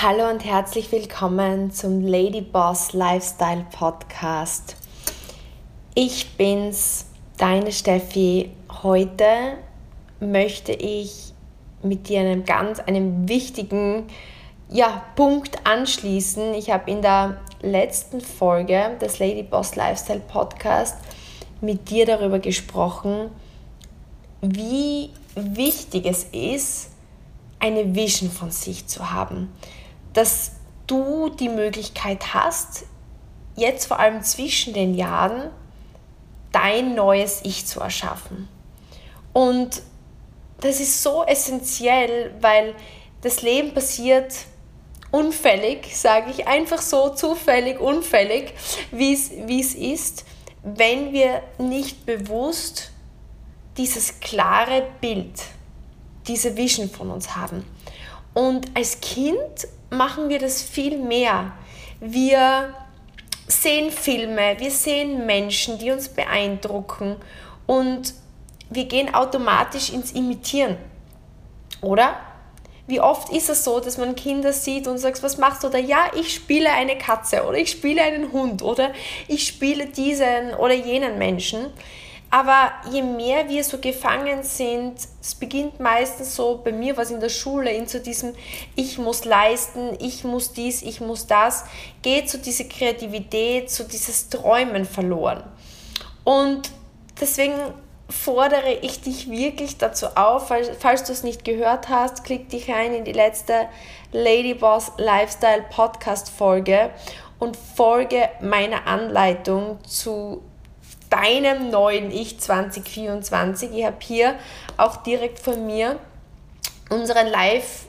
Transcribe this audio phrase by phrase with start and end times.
[0.00, 4.76] Hallo und herzlich willkommen zum Lady Boss Lifestyle Podcast.
[5.96, 7.06] Ich bin's,
[7.36, 8.52] deine Steffi.
[8.84, 9.58] Heute
[10.20, 11.32] möchte ich
[11.82, 14.06] mit dir einem ganz einem wichtigen
[14.70, 16.54] ja, Punkt anschließen.
[16.54, 20.96] Ich habe in der letzten Folge des Lady Boss Lifestyle Podcast
[21.60, 23.32] mit dir darüber gesprochen,
[24.42, 26.90] wie wichtig es ist,
[27.58, 29.52] eine Vision von sich zu haben.
[30.12, 30.52] Dass
[30.86, 32.84] du die Möglichkeit hast,
[33.56, 35.50] jetzt vor allem zwischen den Jahren,
[36.52, 38.48] dein neues Ich zu erschaffen.
[39.32, 39.82] Und
[40.60, 42.74] das ist so essentiell, weil
[43.20, 44.32] das Leben passiert
[45.10, 48.54] unfällig, sage ich einfach so, zufällig, unfällig,
[48.90, 50.24] wie es ist,
[50.62, 52.90] wenn wir nicht bewusst
[53.76, 55.40] dieses klare Bild,
[56.26, 57.64] diese Vision von uns haben.
[58.34, 61.52] Und als Kind machen wir das viel mehr.
[62.00, 62.74] Wir
[63.46, 67.16] sehen Filme, wir sehen Menschen, die uns beeindrucken
[67.66, 68.14] und
[68.70, 70.76] wir gehen automatisch ins Imitieren.
[71.80, 72.16] Oder?
[72.86, 75.76] Wie oft ist es so, dass man Kinder sieht und sagt, was machst du da?
[75.76, 78.92] Ja, ich spiele eine Katze oder ich spiele einen Hund oder
[79.28, 81.66] ich spiele diesen oder jenen Menschen.
[82.30, 87.20] Aber je mehr wir so gefangen sind, es beginnt meistens so, bei mir was in
[87.20, 88.34] der Schule, in so diesem
[88.76, 91.64] Ich muss leisten, ich muss dies, ich muss das,
[92.02, 95.42] geht so diese Kreativität, so dieses Träumen verloren.
[96.22, 96.70] Und
[97.18, 97.54] deswegen
[98.10, 102.70] fordere ich dich wirklich dazu auf, falls, falls du es nicht gehört hast, klick dich
[102.70, 103.68] rein in die letzte
[104.12, 106.90] Ladyboss Lifestyle Podcast Folge
[107.38, 110.42] und folge meiner Anleitung zu
[111.10, 113.70] deinem neuen Ich 2024.
[113.74, 114.34] Ich habe hier
[114.76, 115.98] auch direkt von mir
[116.90, 117.86] unseren Live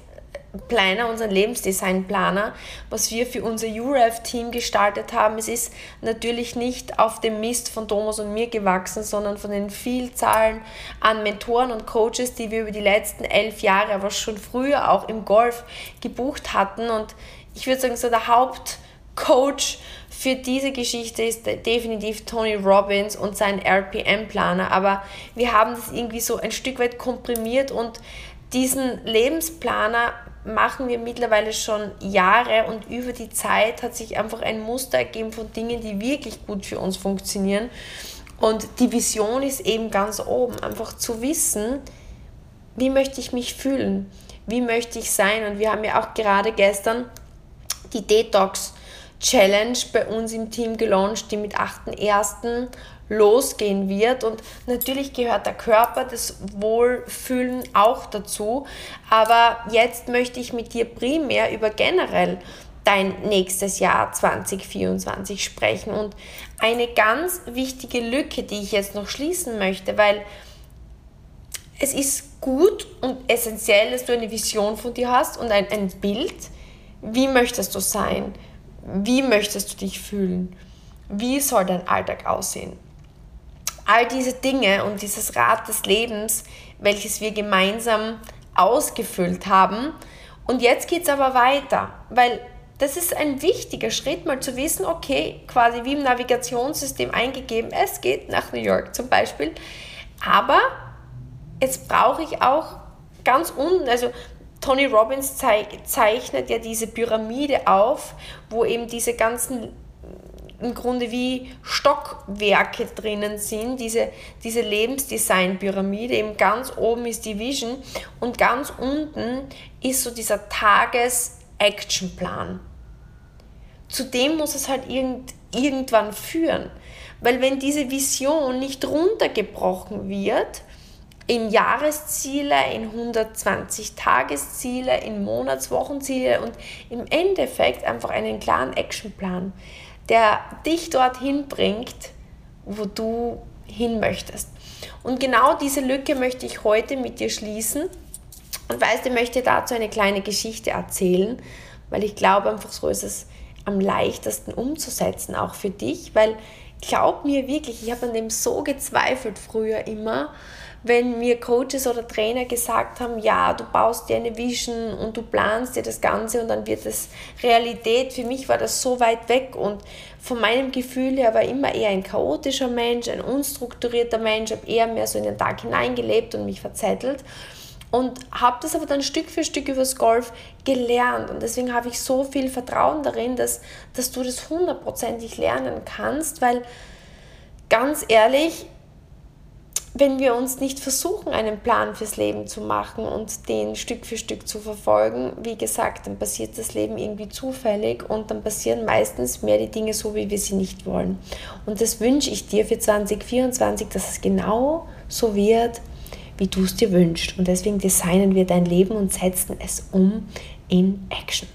[0.68, 2.56] Planner, unseren Lebensdesign-Planer,
[2.90, 5.38] was wir für unser UREF-Team gestaltet haben.
[5.38, 9.70] Es ist natürlich nicht auf dem Mist von Thomas und mir gewachsen, sondern von den
[9.70, 10.62] Vielzahlen
[11.02, 15.08] an Mentoren und Coaches, die wir über die letzten elf Jahre, aber schon früher auch
[15.08, 15.64] im Golf
[16.02, 16.90] gebucht hatten.
[16.90, 17.14] Und
[17.54, 19.78] ich würde sagen, so der Hauptcoach
[20.20, 24.70] für diese Geschichte ist definitiv Tony Robbins und sein RPM-Planer.
[24.70, 25.02] Aber
[25.34, 28.02] wir haben das irgendwie so ein Stück weit komprimiert und
[28.52, 30.12] diesen Lebensplaner
[30.44, 35.32] machen wir mittlerweile schon Jahre und über die Zeit hat sich einfach ein Muster ergeben
[35.32, 37.70] von Dingen, die wirklich gut für uns funktionieren.
[38.42, 41.80] Und die Vision ist eben ganz oben, einfach zu wissen,
[42.76, 44.12] wie möchte ich mich fühlen,
[44.48, 45.50] wie möchte ich sein.
[45.50, 47.06] Und wir haben ja auch gerade gestern
[47.94, 48.74] die Detox
[49.20, 52.68] Challenge bei uns im Team gelauncht, die mit 8.1.
[53.10, 54.24] losgehen wird.
[54.24, 58.66] Und natürlich gehört der Körper, das Wohlfühlen auch dazu.
[59.10, 62.40] Aber jetzt möchte ich mit dir primär über generell
[62.86, 65.94] dein nächstes Jahr 2024 sprechen.
[65.94, 66.16] Und
[66.60, 70.24] eine ganz wichtige Lücke, die ich jetzt noch schließen möchte, weil
[71.80, 75.90] es ist gut und essentiell, dass du eine Vision von dir hast und ein, ein
[76.02, 76.36] Bild.
[77.02, 78.34] Wie möchtest du sein?
[78.82, 80.56] Wie möchtest du dich fühlen?
[81.10, 82.74] Wie soll dein Alltag aussehen?
[83.86, 86.44] All diese Dinge und dieses Rad des Lebens,
[86.80, 88.20] welches wir gemeinsam
[88.56, 89.94] ausgefüllt haben.
[90.46, 92.40] Und jetzt geht es aber weiter, weil
[92.78, 98.00] das ist ein wichtiger Schritt, mal zu wissen, okay, quasi wie im Navigationssystem eingegeben, es
[98.00, 99.52] geht nach New York zum Beispiel.
[100.26, 100.60] Aber
[101.62, 102.78] jetzt brauche ich auch
[103.26, 104.12] ganz unten, also
[104.62, 108.16] Tony Robbins zeichnet ja diese Pyramide auf,
[108.50, 109.70] wo eben diese ganzen
[110.62, 114.10] im Grunde wie Stockwerke drinnen sind, diese,
[114.44, 116.16] diese Lebensdesign-Pyramide.
[116.16, 117.78] Eben ganz oben ist die Vision
[118.20, 119.48] und ganz unten
[119.82, 122.60] ist so dieser Tages-Action-Plan.
[123.88, 126.70] Zudem muss es halt irgend, irgendwann führen.
[127.22, 130.62] Weil wenn diese Vision nicht runtergebrochen wird,
[131.30, 136.54] in Jahresziele, in 120 Tagesziele, in Monatswochenziele und
[136.90, 139.54] im Endeffekt einfach einen klaren Actionplan,
[140.10, 142.10] der dich dorthin bringt,
[142.66, 144.50] wo du hin möchtest.
[145.04, 147.84] Und genau diese Lücke möchte ich heute mit dir schließen.
[148.68, 151.40] Und weißt, ich möchte dazu eine kleine Geschichte erzählen,
[151.92, 153.28] weil ich glaube einfach so ist es
[153.66, 156.36] am leichtesten umzusetzen, auch für dich, weil
[156.82, 160.34] glaub mir wirklich, ich habe an dem so gezweifelt früher immer,
[160.84, 165.22] wenn mir Coaches oder Trainer gesagt haben, ja, du baust dir eine Vision und du
[165.22, 167.10] planst dir das Ganze und dann wird es
[167.44, 168.14] Realität.
[168.14, 169.82] Für mich war das so weit weg und
[170.22, 174.88] von meinem Gefühl her war immer eher ein chaotischer Mensch, ein unstrukturierter Mensch, habe eher
[174.88, 177.24] mehr so in den Tag hineingelebt und mich verzettelt.
[177.92, 180.32] und habe das aber dann Stück für Stück übers Golf
[180.64, 181.32] gelernt.
[181.32, 183.62] Und deswegen habe ich so viel Vertrauen darin, dass,
[183.96, 186.62] dass du das hundertprozentig lernen kannst, weil
[187.68, 188.68] ganz ehrlich,
[189.94, 194.18] wenn wir uns nicht versuchen, einen Plan fürs Leben zu machen und den Stück für
[194.18, 199.42] Stück zu verfolgen, wie gesagt, dann passiert das Leben irgendwie zufällig und dann passieren meistens
[199.42, 201.18] mehr die Dinge so, wie wir sie nicht wollen.
[201.66, 205.82] Und das wünsche ich dir für 2024, dass es genau so wird,
[206.38, 207.38] wie du es dir wünschst.
[207.38, 210.28] Und deswegen designen wir dein Leben und setzen es um
[210.68, 211.50] in Action.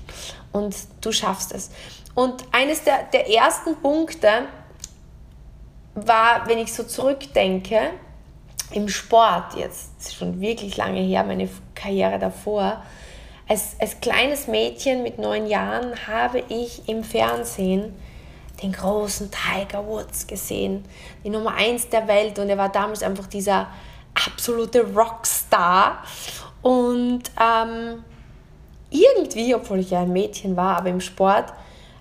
[0.53, 1.71] Und du schaffst es.
[2.15, 4.29] Und eines der, der ersten Punkte
[5.95, 7.91] war, wenn ich so zurückdenke,
[8.73, 12.83] im Sport jetzt, schon wirklich lange her, meine Karriere davor,
[13.49, 17.95] als, als kleines Mädchen mit neun Jahren habe ich im Fernsehen
[18.63, 20.85] den großen Tiger Woods gesehen,
[21.25, 23.69] die Nummer eins der Welt und er war damals einfach dieser
[24.15, 26.03] absolute Rockstar.
[26.63, 28.05] Und ähm,
[28.91, 31.53] irgendwie, obwohl ich ja ein Mädchen war, aber im Sport,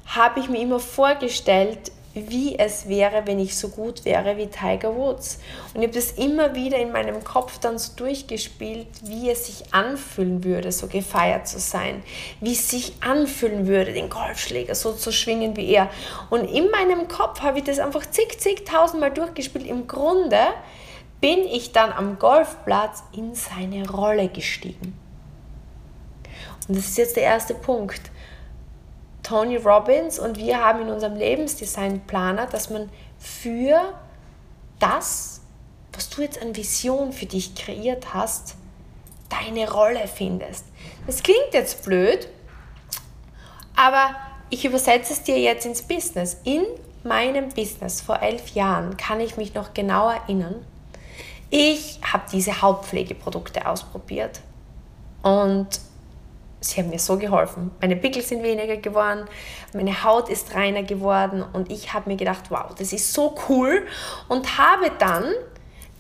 [0.06, 4.96] habe ich mir immer vorgestellt, wie es wäre, wenn ich so gut wäre wie Tiger
[4.96, 5.40] Woods.
[5.74, 9.74] Und ich habe das immer wieder in meinem Kopf dann so durchgespielt, wie es sich
[9.74, 12.04] anfühlen würde, so gefeiert zu sein.
[12.40, 15.90] Wie es sich anfühlen würde, den Golfschläger so zu schwingen wie er.
[16.30, 19.66] Und in meinem Kopf habe ich das einfach zig, zig, tausendmal durchgespielt.
[19.66, 20.38] Im Grunde
[21.20, 24.98] bin ich dann am Golfplatz in seine Rolle gestiegen.
[26.68, 28.12] Und das ist jetzt der erste Punkt.
[29.24, 33.94] Tony Robbins und wir haben in unserem Lebensdesign-Planer, dass man für
[34.80, 35.42] das,
[35.94, 38.56] was du jetzt an Vision für dich kreiert hast,
[39.30, 40.66] deine Rolle findest.
[41.08, 42.28] Das klingt jetzt blöd,
[43.76, 44.16] aber
[44.50, 46.38] ich übersetze es dir jetzt ins Business.
[46.44, 46.64] In
[47.04, 50.66] meinem Business vor elf Jahren kann ich mich noch genau erinnern.
[51.50, 54.42] Ich habe diese Hautpflegeprodukte ausprobiert
[55.22, 55.68] und
[56.64, 57.72] sie haben mir so geholfen.
[57.82, 59.26] Meine Pickel sind weniger geworden,
[59.74, 63.86] meine Haut ist reiner geworden und ich habe mir gedacht, wow, das ist so cool
[64.28, 65.26] und habe dann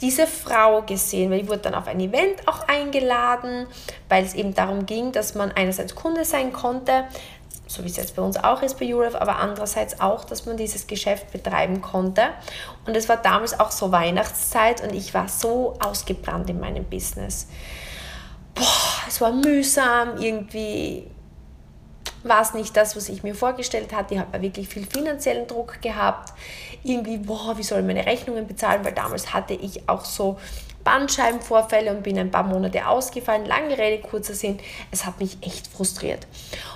[0.01, 3.67] diese Frau gesehen, weil ich wurde dann auf ein Event auch eingeladen,
[4.09, 7.05] weil es eben darum ging, dass man einerseits Kunde sein konnte,
[7.67, 10.57] so wie es jetzt bei uns auch ist bei Europe, aber andererseits auch, dass man
[10.57, 12.23] dieses Geschäft betreiben konnte.
[12.85, 17.47] Und es war damals auch so Weihnachtszeit und ich war so ausgebrannt in meinem Business
[18.55, 21.07] boah, es war mühsam, irgendwie
[22.23, 24.15] war es nicht das, was ich mir vorgestellt hatte.
[24.15, 26.33] Ich habe wirklich viel finanziellen Druck gehabt.
[26.83, 28.83] Irgendwie, boah, wie soll ich meine Rechnungen bezahlen?
[28.83, 30.39] Weil damals hatte ich auch so
[30.83, 33.45] Bandscheibenvorfälle und bin ein paar Monate ausgefallen.
[33.45, 34.59] Lange Rede, kurzer Sinn.
[34.91, 36.27] Es hat mich echt frustriert.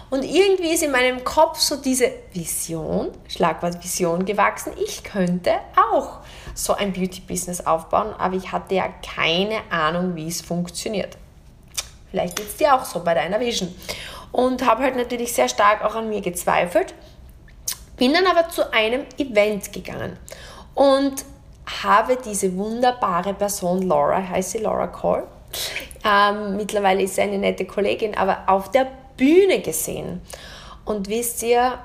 [0.10, 4.72] Und irgendwie ist in meinem Kopf so diese Vision, Schlagwort Vision gewachsen.
[4.82, 5.56] Ich könnte
[5.92, 6.20] auch
[6.54, 11.18] so ein Beauty-Business aufbauen, aber ich hatte ja keine Ahnung, wie es funktioniert.
[12.18, 13.76] Vielleicht geht es dir auch so bei deiner Vision.
[14.32, 16.96] Und habe halt natürlich sehr stark auch an mir gezweifelt.
[17.96, 20.18] Bin dann aber zu einem Event gegangen
[20.74, 21.26] und
[21.84, 25.28] habe diese wunderbare Person, Laura, heißt sie Laura Cole.
[26.04, 30.22] Ähm, mittlerweile ist sie eine nette Kollegin, aber auf der Bühne gesehen.
[30.86, 31.78] Und wisst ihr,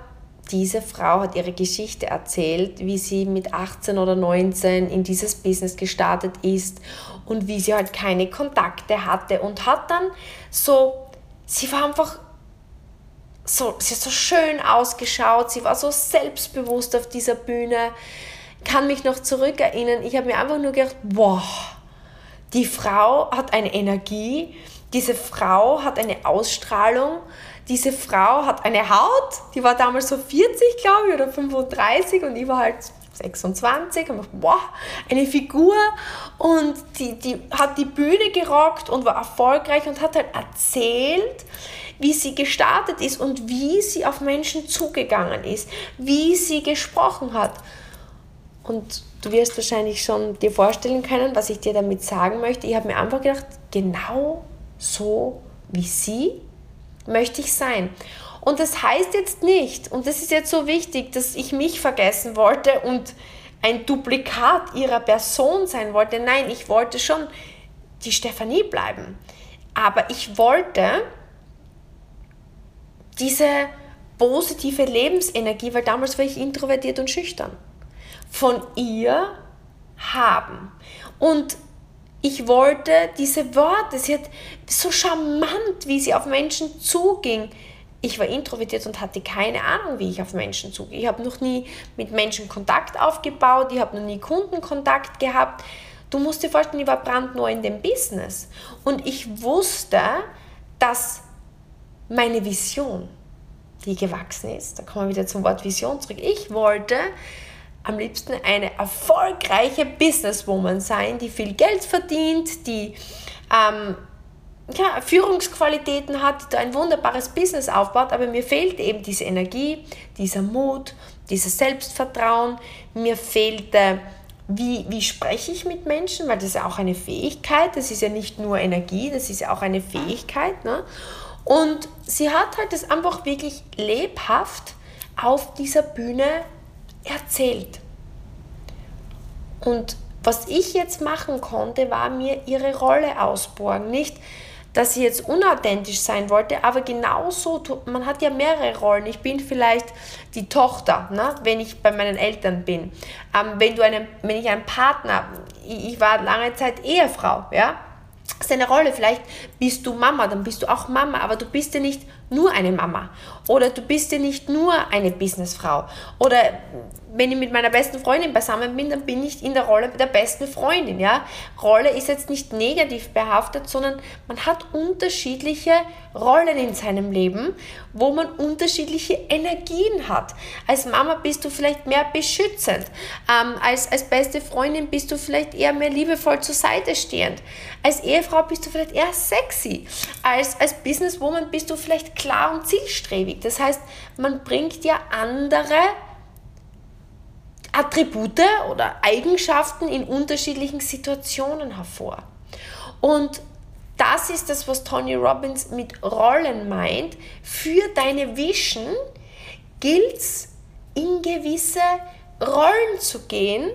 [0.51, 5.77] diese Frau hat ihre Geschichte erzählt, wie sie mit 18 oder 19 in dieses Business
[5.77, 6.81] gestartet ist
[7.33, 10.11] und wie sie halt keine Kontakte hatte und hat dann
[10.51, 11.09] so,
[11.47, 12.19] sie war einfach
[13.45, 17.91] so, sie hat so schön ausgeschaut, sie war so selbstbewusst auf dieser Bühne.
[18.65, 21.43] Kann mich noch zurückerinnern, ich habe mir einfach nur gedacht, wow,
[22.53, 24.55] die Frau hat eine Energie,
[24.93, 27.21] diese Frau hat eine Ausstrahlung,
[27.69, 32.37] diese Frau hat eine Haut, die war damals so 40, glaube ich, oder 35 und
[32.37, 32.77] ich war halt
[33.13, 34.61] 26 und wow,
[35.11, 35.75] eine Figur
[36.39, 41.45] und die, die hat die Bühne gerockt und war erfolgreich und hat halt erzählt,
[41.99, 47.53] wie sie gestartet ist und wie sie auf Menschen zugegangen ist, wie sie gesprochen hat.
[48.65, 52.67] Und du wirst wahrscheinlich schon dir vorstellen können, was ich dir damit sagen möchte.
[52.67, 54.45] Ich habe mir einfach gedacht, genau
[54.79, 56.33] so wie sie
[57.07, 57.91] möchte ich sein.
[58.45, 62.35] Und das heißt jetzt nicht, und das ist jetzt so wichtig, dass ich mich vergessen
[62.35, 63.15] wollte und
[63.63, 66.19] ein Duplikat ihrer Person sein wollte.
[66.19, 67.29] Nein, ich wollte schon
[68.05, 69.17] die Stefanie bleiben.
[69.75, 71.05] Aber ich wollte
[73.21, 73.47] diese
[74.19, 77.57] positive Lebensenergie, weil damals war ich introvertiert und schüchtern,
[78.29, 79.39] von ihr
[79.97, 80.73] haben.
[81.21, 81.57] Und
[82.23, 84.29] ich wollte diese Worte, sie hat
[84.69, 87.51] so charmant, wie sie auf Menschen zuging.
[88.05, 91.01] Ich war introvertiert und hatte keine Ahnung, wie ich auf Menschen zugehe.
[91.01, 91.67] Ich habe noch nie
[91.97, 95.65] mit Menschen Kontakt aufgebaut, ich habe noch nie Kundenkontakt gehabt.
[96.11, 98.49] du musst dir vorstellen, ich war brandneu in dem Business
[98.85, 100.01] und ich wusste,
[100.79, 101.23] dass
[102.09, 103.09] meine Vision,
[103.87, 106.97] die gewachsen ist, da kommen wir wieder zum Wort Vision zurück, ich wollte
[107.85, 112.95] am liebsten eine erfolgreiche Businesswoman sein, die viel Geld verdient, die
[113.51, 113.97] ähm,
[114.79, 119.85] ja, Führungsqualitäten hat, ein wunderbares Business aufbaut, aber mir fehlt eben diese Energie,
[120.19, 120.95] dieser Mut,
[121.31, 122.59] dieses Selbstvertrauen,
[122.95, 124.01] mir fehlte,
[124.49, 128.03] wie, wie spreche ich mit Menschen, weil das ist ja auch eine Fähigkeit, das ist
[128.03, 130.65] ja nicht nur Energie, das ist ja auch eine Fähigkeit.
[130.65, 130.85] Ne?
[131.45, 134.75] Und sie hat halt das einfach wirklich lebhaft
[135.21, 136.27] auf dieser Bühne
[137.05, 137.81] erzählt.
[139.65, 143.91] Und was ich jetzt machen konnte, war mir ihre Rolle ausborgen.
[143.91, 144.17] Nicht,
[144.73, 149.07] dass sie jetzt unauthentisch sein wollte, aber genauso, man hat ja mehrere Rollen.
[149.07, 149.87] Ich bin vielleicht
[150.35, 152.93] die Tochter, ne, wenn ich bei meinen Eltern bin.
[153.35, 155.25] Ähm, wenn, du einen, wenn ich einen Partner,
[155.67, 157.77] ich, ich war lange Zeit Ehefrau, ja,
[158.39, 158.93] das ist eine Rolle.
[158.93, 159.21] Vielleicht
[159.63, 162.73] bist du Mama, dann bist du auch Mama, aber du bist ja nicht nur eine
[162.73, 163.11] Mama.
[163.47, 165.85] Oder du bist ja nicht nur eine Businessfrau.
[166.19, 166.39] Oder
[167.15, 170.07] wenn ich mit meiner besten Freundin beisammen bin, dann bin ich in der Rolle der
[170.07, 170.99] besten Freundin.
[170.99, 171.27] Ja?
[171.63, 175.73] Rolle ist jetzt nicht negativ behaftet, sondern man hat unterschiedliche
[176.15, 177.55] Rollen in seinem Leben,
[177.93, 180.35] wo man unterschiedliche Energien hat.
[180.67, 182.87] Als Mama bist du vielleicht mehr beschützend.
[183.29, 187.43] Ähm, als, als beste Freundin bist du vielleicht eher mehr liebevoll zur Seite stehend.
[187.83, 189.52] Als Ehefrau bist du vielleicht eher sexy.
[190.23, 193.41] Als, als Businesswoman bist du vielleicht klar und zielstrebig.
[193.41, 193.81] Das heißt,
[194.17, 195.79] man bringt ja andere
[197.73, 198.41] Attribute
[198.71, 202.23] oder Eigenschaften in unterschiedlichen Situationen hervor.
[203.01, 203.41] Und
[203.97, 207.17] das ist das, was Tony Robbins mit Rollen meint.
[207.43, 208.95] Für deine Vision
[209.81, 210.49] gilt es,
[210.95, 211.81] in gewisse
[212.41, 213.71] Rollen zu gehen,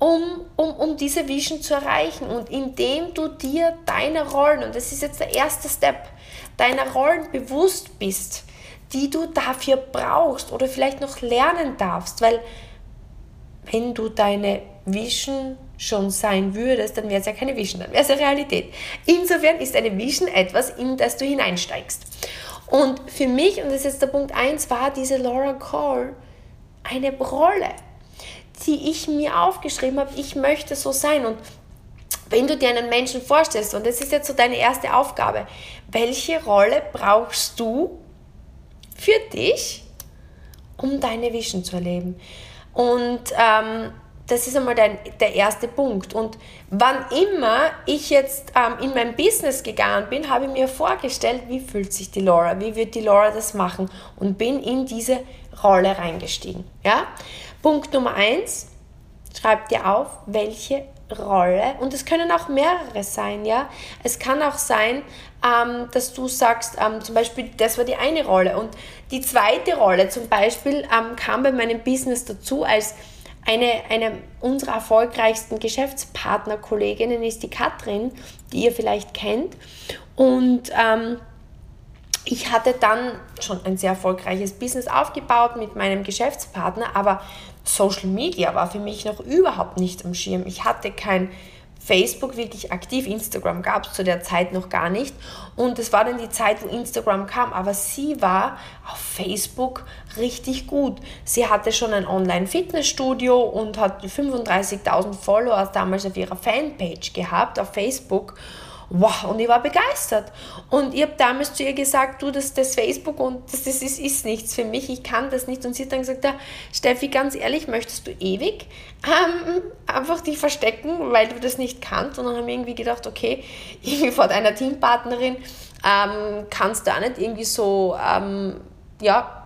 [0.00, 2.26] um, um, um diese Vision zu erreichen.
[2.26, 6.08] Und indem du dir deine Rollen, und das ist jetzt der erste Step,
[6.56, 8.44] deiner Rollen bewusst bist,
[8.92, 12.40] die du dafür brauchst oder vielleicht noch lernen darfst, weil
[13.70, 18.02] wenn du deine Vision schon sein würdest, dann wäre es ja keine Vision, dann wäre
[18.02, 18.72] es ja Realität.
[19.06, 22.02] Insofern ist eine Vision etwas, in das du hineinsteigst.
[22.66, 26.14] Und für mich, und das ist jetzt der Punkt 1, war diese Laura Cole
[26.82, 27.70] eine Rolle,
[28.66, 31.26] die ich mir aufgeschrieben habe, ich möchte so sein.
[31.26, 31.38] Und
[32.28, 35.46] wenn du dir einen Menschen vorstellst, und das ist jetzt so deine erste Aufgabe,
[35.90, 37.98] welche Rolle brauchst du
[38.96, 39.84] für dich,
[40.76, 42.20] um deine Vision zu erleben?
[42.72, 43.92] Und ähm,
[44.30, 46.14] das ist einmal der, der erste Punkt.
[46.14, 46.38] Und
[46.70, 51.60] wann immer ich jetzt ähm, in mein Business gegangen bin, habe ich mir vorgestellt, wie
[51.60, 55.18] fühlt sich die Laura, wie wird die Laura das machen und bin in diese
[55.62, 56.64] Rolle reingestiegen.
[56.84, 57.08] Ja?
[57.62, 58.68] Punkt Nummer eins,
[59.38, 60.84] schreib dir auf, welche
[61.18, 63.68] Rolle, und es können auch mehrere sein, ja.
[64.02, 65.02] Es kann auch sein,
[65.44, 68.58] ähm, dass du sagst, ähm, zum Beispiel, das war die eine Rolle.
[68.58, 68.70] Und
[69.10, 72.94] die zweite Rolle zum Beispiel ähm, kam bei meinem Business dazu, als
[73.46, 78.12] eine, eine unserer erfolgreichsten Geschäftspartnerkolleginnen ist die Katrin,
[78.52, 79.56] die ihr vielleicht kennt.
[80.14, 81.18] Und ähm,
[82.26, 87.22] ich hatte dann schon ein sehr erfolgreiches Business aufgebaut mit meinem Geschäftspartner, aber
[87.64, 90.44] Social Media war für mich noch überhaupt nicht am Schirm.
[90.46, 91.30] Ich hatte kein
[91.82, 93.06] Facebook wirklich aktiv.
[93.06, 95.14] Instagram gab es zu der Zeit noch gar nicht.
[95.56, 97.52] Und es war dann die Zeit, wo Instagram kam.
[97.52, 98.58] Aber sie war
[98.90, 99.84] auf Facebook
[100.18, 100.98] richtig gut.
[101.24, 107.72] Sie hatte schon ein Online-Fitnessstudio und hat 35.000 Follower damals auf ihrer Fanpage gehabt auf
[107.72, 108.34] Facebook
[108.90, 110.32] wow, und ich war begeistert.
[110.68, 113.98] Und ich habe damals zu ihr gesagt, du, das, das Facebook und das, das ist,
[113.98, 115.64] ist nichts für mich, ich kann das nicht.
[115.64, 116.34] Und sie hat dann gesagt, ja,
[116.72, 118.66] Steffi, ganz ehrlich, möchtest du ewig
[119.06, 122.18] ähm, einfach dich verstecken, weil du das nicht kannst?
[122.18, 123.44] Und dann haben wir irgendwie gedacht, okay,
[123.82, 125.36] irgendwie vor deiner Teampartnerin
[125.84, 128.60] ähm, kannst du auch nicht irgendwie so, ähm,
[129.00, 129.39] ja,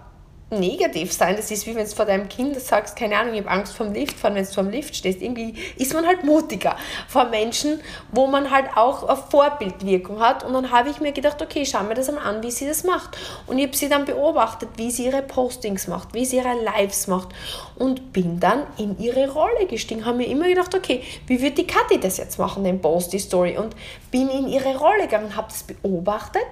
[0.51, 1.37] negativ sein.
[1.37, 3.93] Das ist wie wenn du vor deinem Kind sagst, keine Ahnung, ich habe Angst vom
[3.93, 5.23] Lift fahren, wenn du vor dem Lift stehst.
[5.23, 6.77] Irgendwie ist man halt mutiger
[7.09, 7.81] vor Menschen,
[8.13, 10.45] wo man halt auch eine Vorbildwirkung hat.
[10.45, 12.85] Und dann habe ich mir gedacht, okay, schau mir das einmal an, wie sie das
[12.85, 13.17] macht.
[13.47, 17.07] Und ich habe sie dann beobachtet, wie sie ihre Postings macht, wie sie ihre Lives
[17.07, 17.29] macht.
[17.77, 20.05] Und bin dann in ihre Rolle gestiegen.
[20.05, 23.19] Habe mir immer gedacht, okay, wie wird die Kathi das jetzt machen, den Post, die
[23.19, 23.57] Story?
[23.57, 23.75] Und
[24.11, 26.43] bin in ihre Rolle gegangen, habe das beobachtet,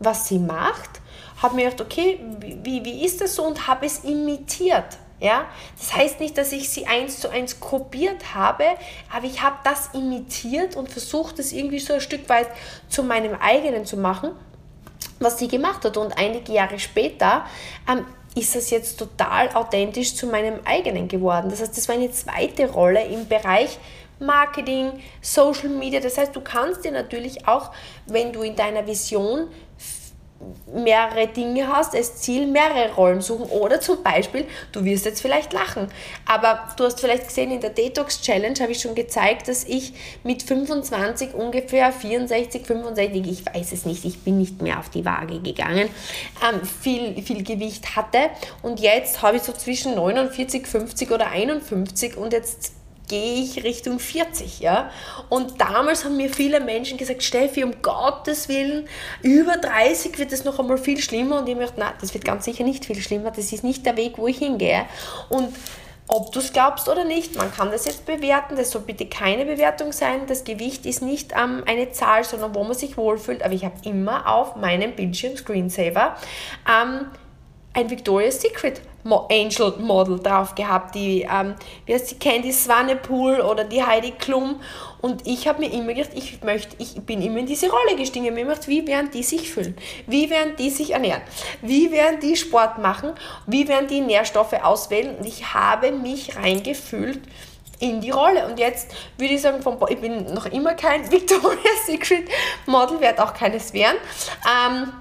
[0.00, 1.00] was sie macht
[1.42, 4.98] habe mir gedacht, okay, wie, wie ist das so und habe es imitiert.
[5.20, 5.46] Ja?
[5.78, 8.64] Das heißt nicht, dass ich sie eins zu eins kopiert habe,
[9.12, 12.48] aber ich habe das imitiert und versucht, es irgendwie so ein Stück weit
[12.88, 14.30] zu meinem eigenen zu machen,
[15.20, 15.96] was sie gemacht hat.
[15.96, 17.44] Und einige Jahre später
[17.88, 18.04] ähm,
[18.34, 21.50] ist das jetzt total authentisch zu meinem eigenen geworden.
[21.50, 23.78] Das heißt, das war eine zweite Rolle im Bereich
[24.20, 26.00] Marketing, Social Media.
[26.00, 27.70] Das heißt, du kannst dir natürlich auch,
[28.06, 29.48] wenn du in deiner Vision
[30.72, 35.52] mehrere Dinge hast, als Ziel mehrere Rollen suchen oder zum Beispiel, du wirst jetzt vielleicht
[35.52, 35.88] lachen,
[36.26, 39.94] aber du hast vielleicht gesehen, in der Detox Challenge habe ich schon gezeigt, dass ich
[40.22, 45.04] mit 25 ungefähr 64, 65, ich weiß es nicht, ich bin nicht mehr auf die
[45.04, 45.88] Waage gegangen,
[46.48, 48.30] ähm, viel, viel Gewicht hatte.
[48.62, 52.77] Und jetzt habe ich so zwischen 49, 50 oder 51 und jetzt
[53.08, 54.90] gehe ich Richtung 40, ja.
[55.28, 58.88] Und damals haben mir viele Menschen gesagt, Steffi, um Gottes Willen,
[59.22, 61.40] über 30 wird es noch einmal viel schlimmer.
[61.40, 63.30] Und ich möchte, nein, das wird ganz sicher nicht viel schlimmer.
[63.30, 64.84] Das ist nicht der Weg, wo ich hingehe.
[65.28, 65.54] Und
[66.10, 68.56] ob du es glaubst oder nicht, man kann das jetzt bewerten.
[68.56, 70.26] Das soll bitte keine Bewertung sein.
[70.26, 73.42] Das Gewicht ist nicht ähm, eine Zahl, sondern wo man sich wohlfühlt.
[73.42, 76.16] Aber ich habe immer auf meinem Bildschirm Screensaver
[76.66, 77.06] ähm,
[77.74, 81.54] ein Victoria's Secret Angel Model drauf gehabt, die, ähm,
[81.86, 84.60] wie heißt die, Candy Swanepoel oder die Heidi Klum.
[85.00, 88.26] Und ich habe mir immer gedacht, ich möchte, ich bin immer in diese Rolle gestiegen.
[88.26, 89.76] Ich gedacht, wie werden die sich fühlen?
[90.06, 91.22] Wie werden die sich ernähren?
[91.62, 93.12] Wie werden die Sport machen?
[93.46, 95.16] Wie werden die Nährstoffe auswählen?
[95.16, 97.20] Und ich habe mich reingefühlt
[97.78, 98.46] in die Rolle.
[98.46, 102.28] Und jetzt würde ich sagen, vom, ich bin noch immer kein Victoria's Secret
[102.66, 103.98] Model, werde auch keines werden.
[104.44, 104.92] Ähm,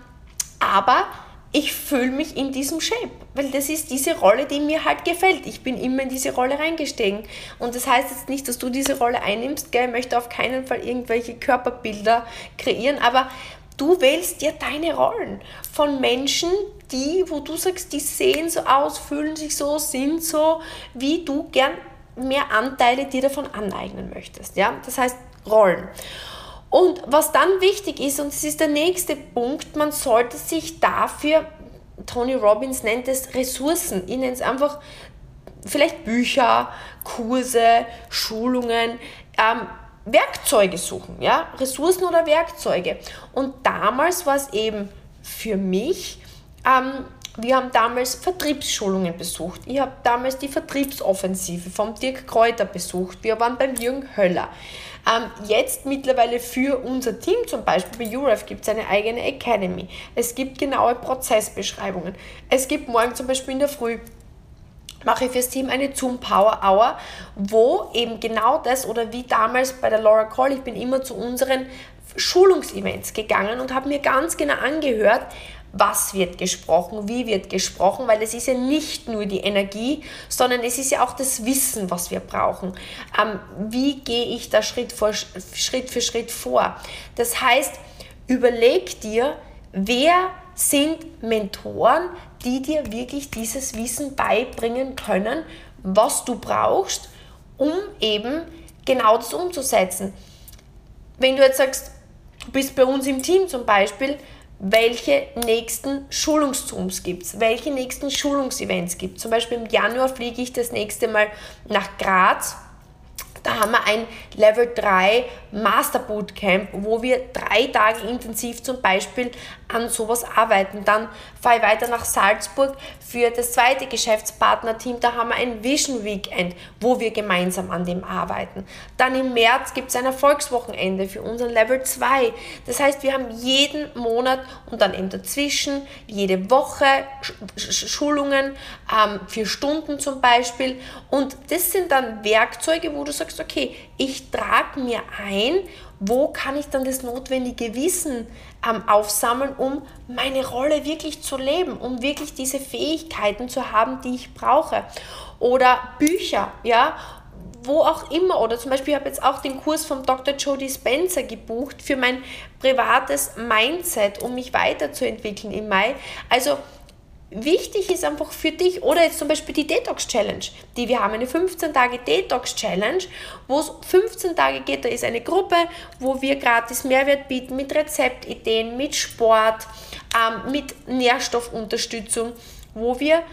[0.60, 1.06] aber
[1.52, 5.46] ich fühle mich in diesem Shape, weil das ist diese Rolle, die mir halt gefällt.
[5.46, 7.24] Ich bin immer in diese Rolle reingestiegen.
[7.58, 9.86] Und das heißt jetzt nicht, dass du diese Rolle einnimmst, gell?
[9.86, 12.26] ich möchte auf keinen Fall irgendwelche Körperbilder
[12.58, 13.30] kreieren, aber
[13.78, 16.50] du wählst dir deine Rollen von Menschen,
[16.92, 20.62] die, wo du sagst, die sehen so aus, fühlen sich so, sind so,
[20.94, 21.74] wie du gern
[22.16, 24.58] mehr Anteile dir davon aneignen möchtest.
[24.58, 24.74] Ja?
[24.86, 25.88] Das heißt Rollen.
[26.70, 31.46] Und was dann wichtig ist, und das ist der nächste Punkt, man sollte sich dafür,
[32.06, 34.80] Tony Robbins nennt es Ressourcen, ich nenne es einfach
[35.66, 36.70] vielleicht Bücher,
[37.04, 39.00] Kurse, Schulungen,
[39.38, 39.68] ähm,
[40.06, 42.98] Werkzeuge suchen, ja, Ressourcen oder Werkzeuge.
[43.34, 44.90] Und damals war es eben
[45.22, 46.22] für mich,
[46.66, 47.06] ähm,
[47.40, 49.62] wir haben damals Vertriebsschulungen besucht.
[49.66, 53.20] Ich habe damals die Vertriebsoffensive vom Dirk Kräuter besucht.
[53.22, 54.50] Wir waren beim Jürgen Höller.
[55.08, 59.88] Ähm, jetzt mittlerweile für unser Team, zum Beispiel bei UREF, gibt es eine eigene Academy.
[60.16, 62.14] Es gibt genaue Prozessbeschreibungen.
[62.50, 64.00] Es gibt morgen zum Beispiel in der Früh
[65.06, 66.98] mache ich fürs Team eine Zoom Power Hour,
[67.36, 71.16] wo eben genau das oder wie damals bei der Laura Call, ich bin immer zu
[71.16, 71.68] unseren
[72.16, 75.22] Schulungsevents gegangen und habe mir ganz genau angehört,
[75.74, 80.62] was wird gesprochen, wie wird gesprochen, weil es ist ja nicht nur die Energie, sondern
[80.62, 82.74] es ist ja auch das Wissen, was wir brauchen.
[83.22, 86.76] Ähm, wie gehe ich da Schritt, vor, Schritt für Schritt vor?
[87.16, 87.74] Das heißt,
[88.28, 89.38] überleg dir,
[89.72, 92.10] wer sind Mentoren,
[92.44, 95.44] die dir wirklich dieses Wissen beibringen können,
[95.84, 97.10] was du brauchst,
[97.58, 98.42] um eben
[98.86, 100.14] genau das umzusetzen.
[101.20, 101.92] Wenn du jetzt sagst,
[102.46, 104.18] du bist bei uns im Team zum Beispiel,
[104.60, 109.24] welche nächsten Schulungszooms gibt es, welche nächsten Schulungsevents gibt es.
[109.24, 111.28] Zum Beispiel im Januar fliege ich das nächste Mal
[111.68, 112.56] nach Graz
[113.48, 119.32] da haben wir ein Level 3 Master Bootcamp, wo wir drei Tage intensiv zum Beispiel
[119.68, 120.84] an sowas arbeiten.
[120.86, 121.10] Dann
[121.42, 125.00] fahre ich weiter nach Salzburg für das zweite Geschäftspartnerteam.
[125.00, 128.66] Da haben wir ein Vision Weekend, wo wir gemeinsam an dem arbeiten.
[128.98, 132.34] Dann im März gibt es ein Erfolgswochenende für unseren Level 2.
[132.66, 136.86] Das heißt, wir haben jeden Monat und dann eben dazwischen jede Woche
[137.56, 138.56] Schulungen,
[138.92, 140.80] ähm, vier Stunden zum Beispiel.
[141.10, 145.37] Und das sind dann Werkzeuge, wo du sagst, okay, ich trage mir ein,
[146.00, 148.28] wo kann ich dann das notwendige Wissen
[148.68, 154.16] ähm, aufsammeln, um meine Rolle wirklich zu leben, um wirklich diese Fähigkeiten zu haben, die
[154.16, 154.84] ich brauche.
[155.40, 156.96] Oder Bücher, ja,
[157.64, 158.40] wo auch immer.
[158.40, 160.36] Oder zum Beispiel, ich habe jetzt auch den Kurs von Dr.
[160.36, 162.24] Jody Spencer gebucht für mein
[162.60, 165.96] privates Mindset, um mich weiterzuentwickeln im Mai.
[166.30, 166.58] Also
[167.30, 170.46] Wichtig ist einfach für dich, oder jetzt zum Beispiel die Detox Challenge,
[170.78, 173.04] die wir haben, eine 15 Tage Detox Challenge,
[173.50, 175.56] wo es 15 Tage geht, da ist eine Gruppe,
[176.00, 179.68] wo wir gratis Mehrwert bieten mit Rezeptideen, mit Sport,
[180.16, 182.32] ähm, mit Nährstoffunterstützung,
[182.74, 183.24] wo wir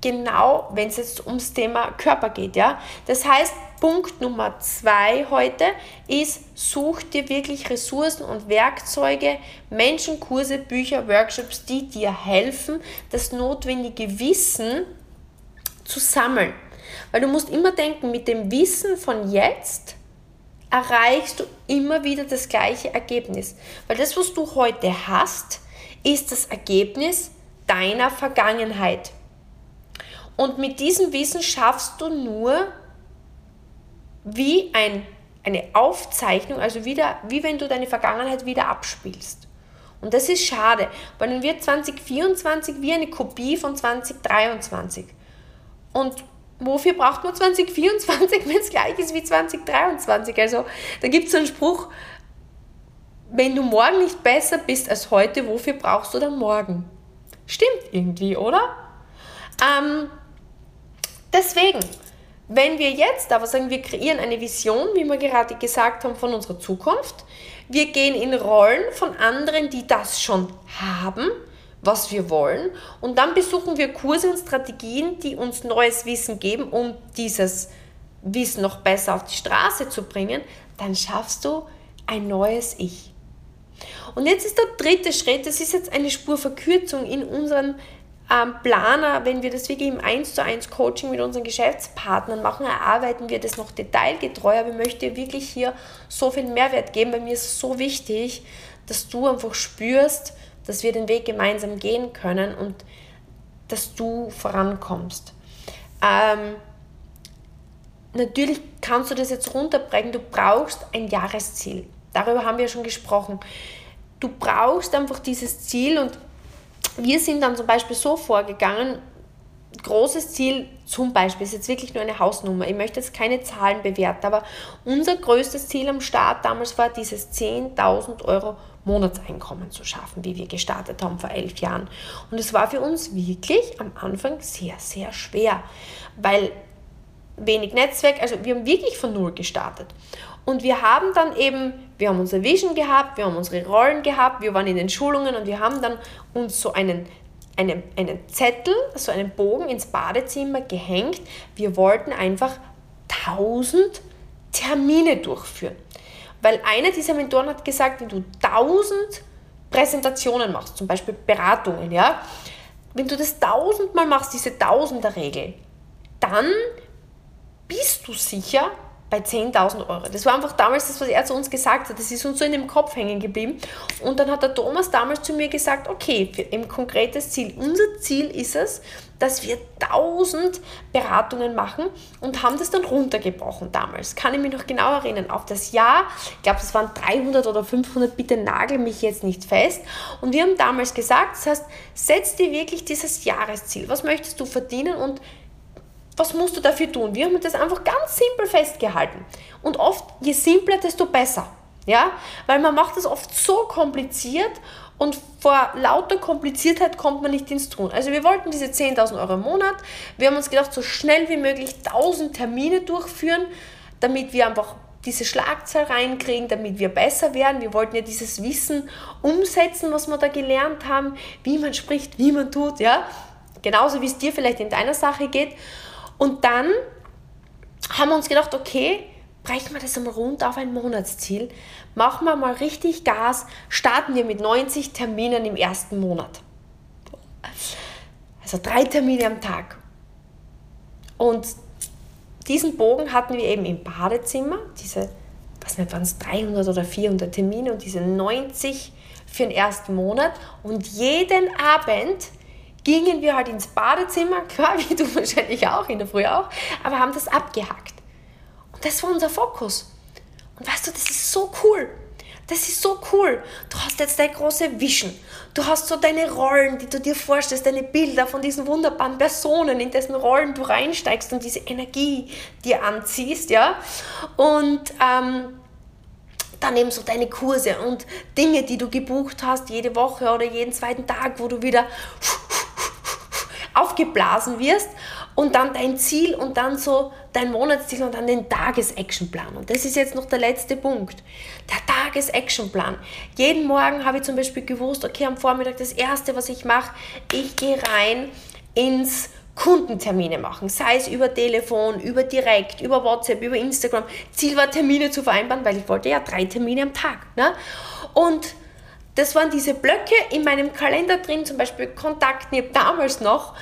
[0.00, 2.80] genau, wenn es jetzt ums Thema Körper geht, ja.
[3.06, 5.64] Das heißt, Punkt Nummer zwei heute
[6.08, 9.38] ist, such dir wirklich Ressourcen und Werkzeuge,
[9.70, 14.84] Menschen, Kurse, Bücher, Workshops, die dir helfen, das notwendige Wissen
[15.84, 16.54] zu sammeln.
[17.12, 19.96] Weil du musst immer denken, mit dem Wissen von jetzt
[20.70, 23.56] erreichst du immer wieder das gleiche Ergebnis.
[23.86, 25.60] Weil das, was du heute hast,
[26.02, 27.30] ist das Ergebnis
[27.66, 29.10] deiner Vergangenheit.
[30.36, 32.68] Und mit diesem Wissen schaffst du nur
[34.26, 35.06] wie ein
[35.46, 39.46] eine Aufzeichnung, also wieder, wie wenn du deine Vergangenheit wieder abspielst.
[40.00, 45.06] Und das ist schade, weil dann wird 2024 wie eine Kopie von 2023.
[45.92, 46.24] Und
[46.58, 50.36] wofür braucht man 2024, wenn es gleich ist wie 2023?
[50.38, 50.66] Also
[51.00, 51.88] da gibt es einen Spruch,
[53.30, 56.90] wenn du morgen nicht besser bist als heute, wofür brauchst du dann morgen?
[57.46, 58.60] Stimmt irgendwie, oder?
[59.62, 60.10] Ähm,
[61.32, 61.80] deswegen,
[62.48, 66.32] wenn wir jetzt aber sagen, wir kreieren eine Vision, wie wir gerade gesagt haben, von
[66.32, 67.24] unserer Zukunft,
[67.68, 71.28] wir gehen in Rollen von anderen, die das schon haben,
[71.82, 76.70] was wir wollen, und dann besuchen wir Kurse und Strategien, die uns neues Wissen geben,
[76.70, 77.70] um dieses
[78.22, 80.42] Wissen noch besser auf die Straße zu bringen,
[80.78, 81.66] dann schaffst du
[82.06, 83.12] ein neues Ich.
[84.14, 87.74] Und jetzt ist der dritte Schritt, das ist jetzt eine Spurverkürzung in unseren ähm,
[88.28, 93.28] Planer, wenn wir das wirklich im 1 zu 1 Coaching mit unseren Geschäftspartnern machen, erarbeiten
[93.28, 95.74] wir das noch detailgetreu, aber ich möchte wirklich hier
[96.08, 98.44] so viel Mehrwert geben, weil mir ist so wichtig,
[98.86, 100.32] dass du einfach spürst,
[100.66, 102.74] dass wir den Weg gemeinsam gehen können und
[103.68, 105.32] dass du vorankommst.
[106.02, 106.56] Ähm,
[108.12, 111.86] natürlich kannst du das jetzt runterbrechen, du brauchst ein Jahresziel.
[112.12, 113.38] Darüber haben wir schon gesprochen.
[114.18, 116.18] Du brauchst einfach dieses Ziel und
[116.96, 118.98] wir sind dann zum Beispiel so vorgegangen,
[119.82, 122.66] großes Ziel zum Beispiel ist jetzt wirklich nur eine Hausnummer.
[122.66, 124.42] Ich möchte jetzt keine Zahlen bewerten, aber
[124.84, 130.46] unser größtes Ziel am Start damals war dieses 10.000 Euro Monatseinkommen zu schaffen, wie wir
[130.46, 131.90] gestartet haben vor elf Jahren.
[132.30, 135.62] Und es war für uns wirklich am Anfang sehr, sehr schwer,
[136.16, 136.52] weil
[137.36, 139.88] wenig Netzwerk, also wir haben wirklich von Null gestartet.
[140.44, 144.42] Und wir haben dann eben, wir haben unsere Vision gehabt, wir haben unsere Rollen gehabt,
[144.42, 145.98] wir waren in den Schulungen und wir haben dann
[146.34, 147.06] uns so einen,
[147.56, 151.20] einen, einen Zettel, so einen Bogen ins Badezimmer gehängt.
[151.54, 152.52] Wir wollten einfach
[153.26, 154.02] 1000
[154.52, 155.76] Termine durchführen.
[156.42, 159.22] Weil einer dieser Mentoren hat gesagt, wenn du 1000
[159.70, 162.20] Präsentationen machst, zum Beispiel Beratungen, ja,
[162.94, 165.54] wenn du das tausendmal machst, diese Tausender-Regel,
[166.20, 166.46] dann
[167.68, 168.70] bist du sicher,
[169.08, 170.08] bei 10.000 Euro.
[170.12, 171.98] Das war einfach damals das, was er zu uns gesagt hat.
[171.98, 173.58] Das ist uns so in dem Kopf hängen geblieben.
[174.02, 177.54] Und dann hat der Thomas damals zu mir gesagt, okay, ein konkretes Ziel.
[177.56, 178.82] Unser Ziel ist es,
[179.18, 180.60] dass wir 1000
[180.92, 181.86] Beratungen machen
[182.20, 184.14] und haben das dann runtergebrochen damals.
[184.14, 185.30] Kann ich mich noch genau erinnern.
[185.30, 186.04] Auf das Jahr,
[186.36, 189.82] ich glaube, es waren 300 oder 500, bitte nagel mich jetzt nicht fest.
[190.20, 191.64] Und wir haben damals gesagt, das heißt,
[191.94, 193.88] setz dir wirklich dieses Jahresziel.
[193.88, 195.20] Was möchtest du verdienen und
[196.16, 197.14] was musst du dafür tun?
[197.14, 199.24] Wir haben das einfach ganz simpel festgehalten.
[199.62, 201.48] Und oft, je simpler, desto besser.
[201.86, 202.12] Ja?
[202.46, 204.52] Weil man macht das oft so kompliziert
[204.98, 207.90] und vor lauter Kompliziertheit kommt man nicht ins Tun.
[207.92, 209.74] Also wir wollten diese 10.000 Euro im Monat.
[210.16, 213.46] Wir haben uns gedacht, so schnell wie möglich 1000 Termine durchführen,
[214.00, 214.74] damit wir einfach
[215.04, 217.60] diese Schlagzahl reinkriegen, damit wir besser werden.
[217.60, 218.88] Wir wollten ja dieses Wissen
[219.22, 223.04] umsetzen, was wir da gelernt haben, wie man spricht, wie man tut, ja.
[223.62, 225.52] Genauso wie es dir vielleicht in deiner Sache geht.
[226.18, 226.70] Und dann
[227.90, 229.04] haben wir uns gedacht, okay,
[229.42, 231.48] brechen wir das einmal runter auf ein Monatsziel,
[231.94, 236.40] machen wir mal richtig Gas, starten wir mit 90 Terminen im ersten Monat.
[238.42, 239.78] Also drei Termine am Tag.
[241.16, 241.46] Und
[242.48, 245.08] diesen Bogen hatten wir eben im Badezimmer, diese,
[245.60, 248.92] was nicht, waren es 300 oder 400 Termine und diese 90
[249.26, 250.32] für den ersten Monat.
[250.62, 252.28] Und jeden Abend
[252.86, 256.48] gingen wir halt ins Badezimmer, klar, wie du wahrscheinlich auch, in der Früh auch,
[256.84, 257.94] aber haben das abgehackt.
[258.72, 259.92] Und das war unser Fokus.
[260.56, 261.88] Und weißt du, das ist so cool.
[262.46, 263.42] Das ist so cool.
[263.68, 265.12] Du hast jetzt deine große Vision.
[265.52, 269.80] Du hast so deine Rollen, die du dir vorstellst, deine Bilder von diesen wunderbaren Personen,
[269.80, 272.30] in dessen Rollen du reinsteigst und diese Energie
[272.64, 273.74] dir anziehst, ja.
[274.36, 275.58] Und ähm,
[276.60, 278.06] dann eben so deine Kurse und
[278.38, 281.84] Dinge, die du gebucht hast, jede Woche oder jeden zweiten Tag, wo du wieder
[283.76, 284.88] aufgeblasen wirst
[285.34, 289.56] und dann dein Ziel und dann so dein Monatsziel und dann den Tagesactionplan.
[289.56, 291.22] Und das ist jetzt noch der letzte Punkt.
[291.70, 292.98] Der Tagesactionplan.
[293.36, 296.92] Jeden Morgen habe ich zum Beispiel gewusst, okay, am Vormittag das erste, was ich mache,
[297.32, 298.30] ich gehe rein
[298.74, 304.04] ins Kundentermine machen, sei es über Telefon, über Direkt, über WhatsApp, über Instagram.
[304.30, 307.18] Ziel war, Termine zu vereinbaren, weil ich wollte ja drei Termine am Tag.
[307.36, 307.52] Ne?
[308.12, 308.54] Und
[309.16, 311.88] das waren diese Blöcke in meinem Kalender drin, zum Beispiel
[312.58, 313.54] habe damals noch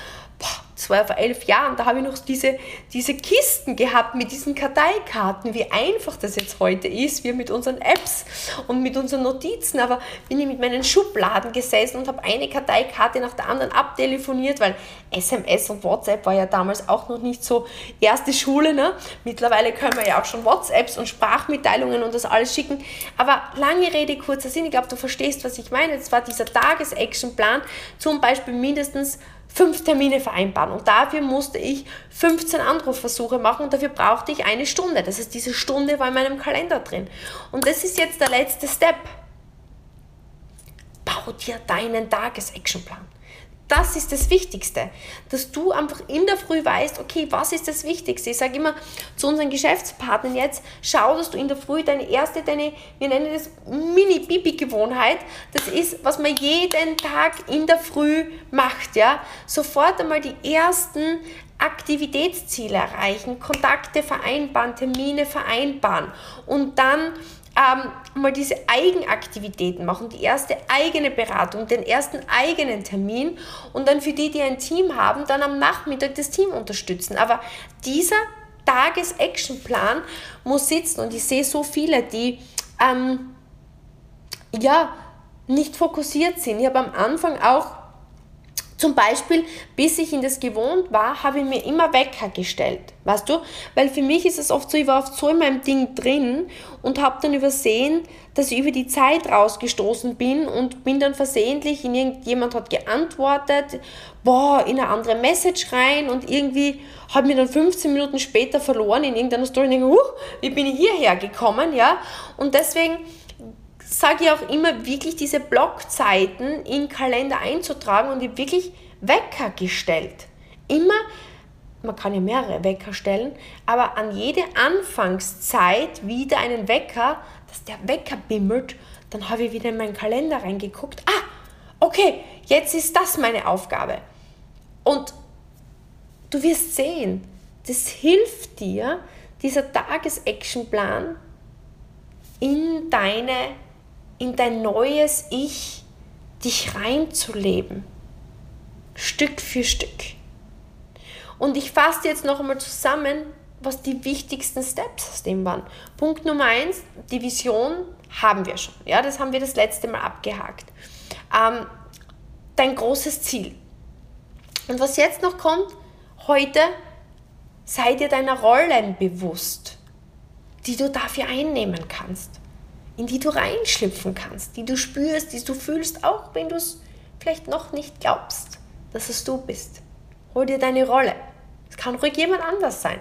[0.84, 2.58] das war ja vor elf Jahren, da habe ich noch diese,
[2.92, 7.78] diese Kisten gehabt mit diesen Karteikarten, wie einfach das jetzt heute ist, wir mit unseren
[7.80, 8.26] Apps
[8.68, 13.20] und mit unseren Notizen, aber bin ich mit meinen Schubladen gesessen und habe eine Karteikarte
[13.20, 14.74] nach der anderen abtelefoniert, weil
[15.10, 17.66] SMS und WhatsApp war ja damals auch noch nicht so
[18.00, 18.74] erste Schule.
[18.74, 18.92] Ne?
[19.24, 22.84] Mittlerweile können wir ja auch schon WhatsApps und Sprachmitteilungen und das alles schicken.
[23.16, 25.94] Aber lange Rede, kurzer Sinn, ich glaube, du verstehst, was ich meine.
[25.94, 27.62] Es war dieser Tages-Action-Plan,
[27.98, 29.18] zum Beispiel mindestens
[29.54, 30.72] fünf Termine vereinbaren.
[30.72, 35.02] Und dafür musste ich 15 Anrufversuche machen und dafür brauchte ich eine Stunde.
[35.02, 37.08] Das heißt, diese Stunde war in meinem Kalender drin.
[37.52, 38.96] Und das ist jetzt der letzte Step.
[41.04, 43.13] Bau dir deinen Tages-Action-Plan.
[43.66, 44.90] Das ist das Wichtigste,
[45.31, 48.31] dass du einfach in der Früh weißt, okay, was ist das Wichtigste?
[48.31, 48.74] Ich sage immer
[49.16, 53.33] zu unseren Geschäftspartnern jetzt, schau, dass du in der Früh deine erste, deine, wir nennen
[53.33, 55.18] das Mini-Bibi-Gewohnheit,
[55.53, 61.20] das ist, was man jeden Tag in der Früh macht, ja, sofort einmal die ersten
[61.57, 66.12] Aktivitätsziele erreichen, Kontakte vereinbaren, Termine vereinbaren
[66.44, 67.14] und dann
[67.56, 67.90] ähm,
[68.20, 73.38] mal diese Eigenaktivitäten machen, die erste eigene Beratung, den ersten eigenen Termin
[73.72, 77.16] und dann für die, die ein Team haben, dann am Nachmittag das Team unterstützen.
[77.16, 77.40] Aber
[77.84, 78.16] dieser
[78.66, 80.02] Tages-Action-Plan
[80.42, 82.40] muss sitzen und ich sehe so viele, die
[82.80, 83.34] ähm,
[84.58, 84.92] ja
[85.46, 86.60] nicht fokussiert sind.
[86.60, 87.83] Ich habe am Anfang auch
[88.76, 89.44] zum Beispiel,
[89.76, 93.38] bis ich in das gewohnt war, habe ich mir immer Wecker gestellt, weißt du?
[93.74, 96.46] Weil für mich ist es oft so, ich war oft so in meinem Ding drin
[96.82, 98.02] und habe dann übersehen,
[98.34, 103.80] dass ich über die Zeit rausgestoßen bin und bin dann versehentlich in irgendjemand hat geantwortet,
[104.24, 106.80] boah, in eine andere Message rein und irgendwie
[107.14, 109.98] habe mir dann 15 Minuten später verloren in irgendeiner Story und denke, uh,
[110.40, 111.98] wie bin ich hierher gekommen, ja?
[112.37, 112.98] Und deswegen
[113.98, 120.26] sage ich auch immer, wirklich diese Blockzeiten in Kalender einzutragen und ich wirklich Wecker gestellt.
[120.68, 120.94] Immer,
[121.83, 123.33] man kann ja mehrere Wecker stellen,
[123.66, 128.74] aber an jede Anfangszeit wieder einen Wecker, dass der Wecker bimmelt,
[129.11, 131.02] dann habe ich wieder in meinen Kalender reingeguckt.
[131.07, 131.24] Ah,
[131.78, 133.98] okay, jetzt ist das meine Aufgabe.
[134.83, 135.14] Und
[136.30, 137.22] du wirst sehen,
[137.66, 139.00] das hilft dir,
[139.40, 141.16] dieser Tages-Action-Plan
[142.40, 143.63] in deine
[144.24, 145.84] in dein neues Ich
[146.42, 147.84] dich reinzuleben.
[148.94, 150.14] Stück für Stück.
[151.38, 153.26] Und ich fasse jetzt noch einmal zusammen,
[153.60, 155.62] was die wichtigsten Steps aus dem waren.
[155.96, 157.84] Punkt Nummer eins, die Vision
[158.22, 158.74] haben wir schon.
[158.87, 160.66] Ja, das haben wir das letzte Mal abgehakt.
[161.34, 161.66] Ähm,
[162.56, 163.54] dein großes Ziel.
[164.68, 165.68] Und was jetzt noch kommt,
[166.26, 166.60] heute
[167.66, 169.78] sei dir deiner Rollen bewusst,
[170.66, 172.40] die du dafür einnehmen kannst
[172.96, 176.80] in die du reinschlüpfen kannst, die du spürst, die du fühlst, auch wenn du es
[177.18, 178.59] vielleicht noch nicht glaubst,
[178.92, 179.80] dass es du bist.
[180.35, 181.14] Hol dir deine Rolle.
[181.68, 183.00] Es kann ruhig jemand anders sein.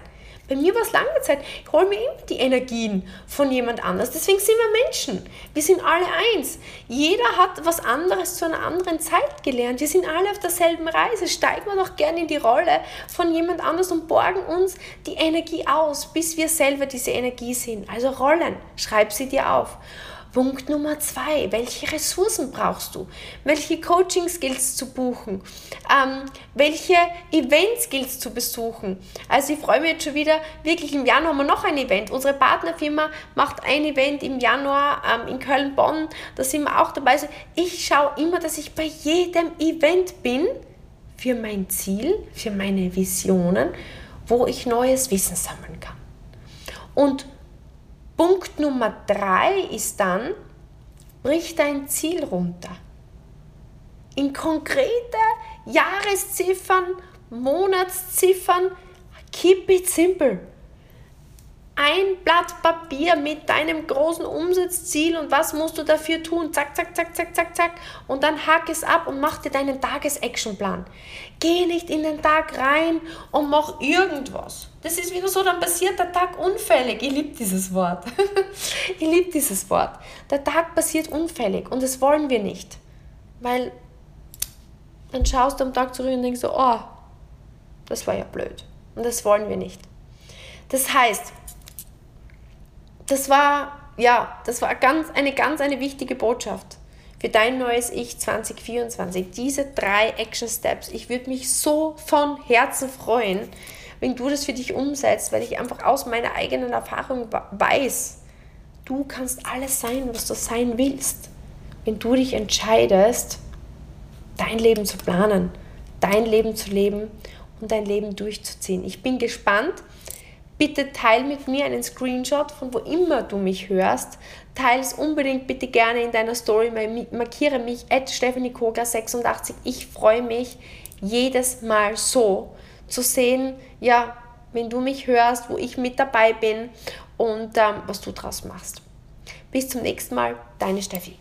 [0.53, 4.11] Bei mir war es lange Zeit, ich hole mir immer die Energien von jemand anders.
[4.11, 5.27] Deswegen sind wir Menschen.
[5.51, 6.59] Wir sind alle eins.
[6.87, 9.79] Jeder hat was anderes zu einer anderen Zeit gelernt.
[9.79, 11.27] Wir sind alle auf derselben Reise.
[11.27, 14.75] Steigen wir doch gerne in die Rolle von jemand anders und borgen uns
[15.07, 17.89] die Energie aus, bis wir selber diese Energie sind.
[17.89, 19.77] Also Rollen, schreib sie dir auf.
[20.33, 23.07] Punkt Nummer zwei, welche Ressourcen brauchst du?
[23.43, 25.43] Welche Coaching-Skills zu buchen?
[25.87, 26.23] Ähm,
[26.55, 26.95] welche
[27.31, 28.97] Events-Skills zu besuchen?
[29.29, 32.09] Also ich freue mich jetzt schon wieder, wirklich im Januar haben wir noch ein Event.
[32.09, 37.11] Unsere Partnerfirma macht ein Event im Januar ähm, in Köln-Bonn, da sind wir auch dabei.
[37.11, 40.47] Also ich schaue immer, dass ich bei jedem Event bin
[41.15, 43.69] für mein Ziel, für meine Visionen,
[44.25, 45.95] wo ich neues Wissen sammeln kann.
[46.95, 47.27] Und
[48.15, 50.33] Punkt Nummer drei ist dann,
[51.23, 52.75] brich dein Ziel runter.
[54.15, 54.91] In konkrete
[55.65, 56.95] Jahresziffern,
[57.29, 58.71] Monatsziffern,
[59.31, 60.52] keep it simple
[61.75, 66.53] ein Blatt Papier mit deinem großen Umsatzziel und was musst du dafür tun.
[66.53, 67.71] Zack, zack, zack, zack, zack, zack.
[68.07, 70.85] Und dann hack es ab und mach dir deinen Tages-Action-Plan.
[71.39, 74.69] Geh nicht in den Tag rein und mach irgendwas.
[74.83, 77.01] Das ist wieder so, dann passiert der Tag unfällig.
[77.01, 78.05] Ich liebe dieses Wort.
[78.99, 79.97] ich liebe dieses Wort.
[80.29, 82.77] Der Tag passiert unfällig und das wollen wir nicht.
[83.39, 83.71] Weil
[85.11, 86.79] dann schaust du am Tag zurück und denkst so, oh,
[87.87, 88.63] das war ja blöd.
[88.95, 89.81] Und das wollen wir nicht.
[90.69, 91.33] Das heißt,
[93.07, 96.77] das war, ja, das war ganz, eine ganz eine wichtige Botschaft
[97.19, 99.31] für dein neues Ich 2024.
[99.31, 100.89] Diese drei Action Steps.
[100.89, 103.47] Ich würde mich so von Herzen freuen,
[104.01, 108.17] wenn du das für dich umsetzt, weil ich einfach aus meiner eigenen Erfahrung weiß,
[108.83, 111.29] du kannst alles sein, was du sein willst,
[111.85, 113.39] wenn du dich entscheidest,
[114.35, 115.51] dein Leben zu planen,
[116.01, 117.09] dein Leben zu leben
[117.61, 118.83] und dein Leben durchzuziehen.
[118.83, 119.75] Ich bin gespannt.
[120.57, 124.19] Bitte teile mit mir einen Screenshot von wo immer du mich hörst.
[124.55, 126.71] Teile es unbedingt bitte gerne in deiner Story.
[127.11, 129.53] Markiere mich at stephaniekogler86.
[129.63, 130.57] Ich freue mich
[131.01, 132.51] jedes Mal so
[132.87, 134.15] zu sehen, ja,
[134.53, 136.69] wenn du mich hörst, wo ich mit dabei bin
[137.17, 138.81] und ähm, was du draus machst.
[139.51, 141.17] Bis zum nächsten Mal, deine Steffi.